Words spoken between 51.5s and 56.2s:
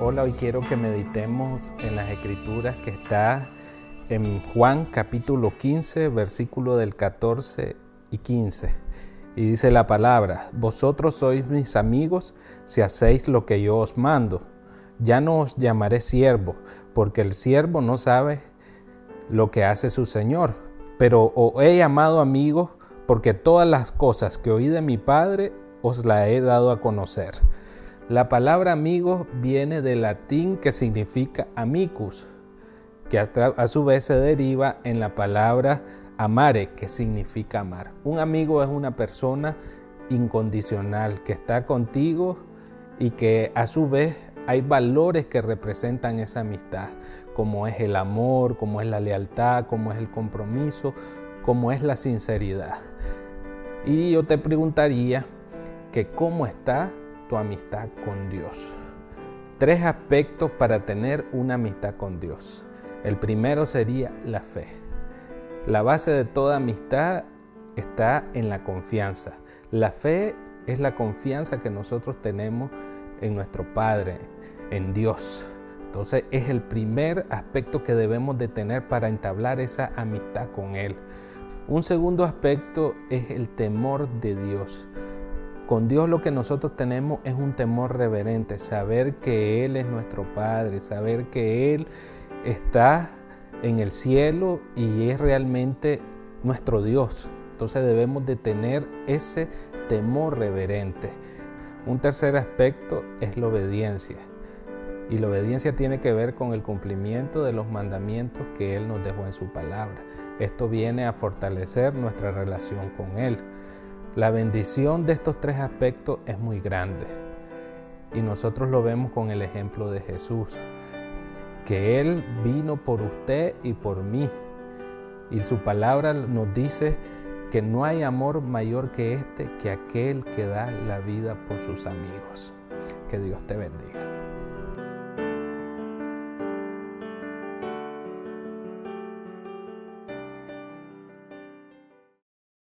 es la sinceridad. Y yo te preguntaría que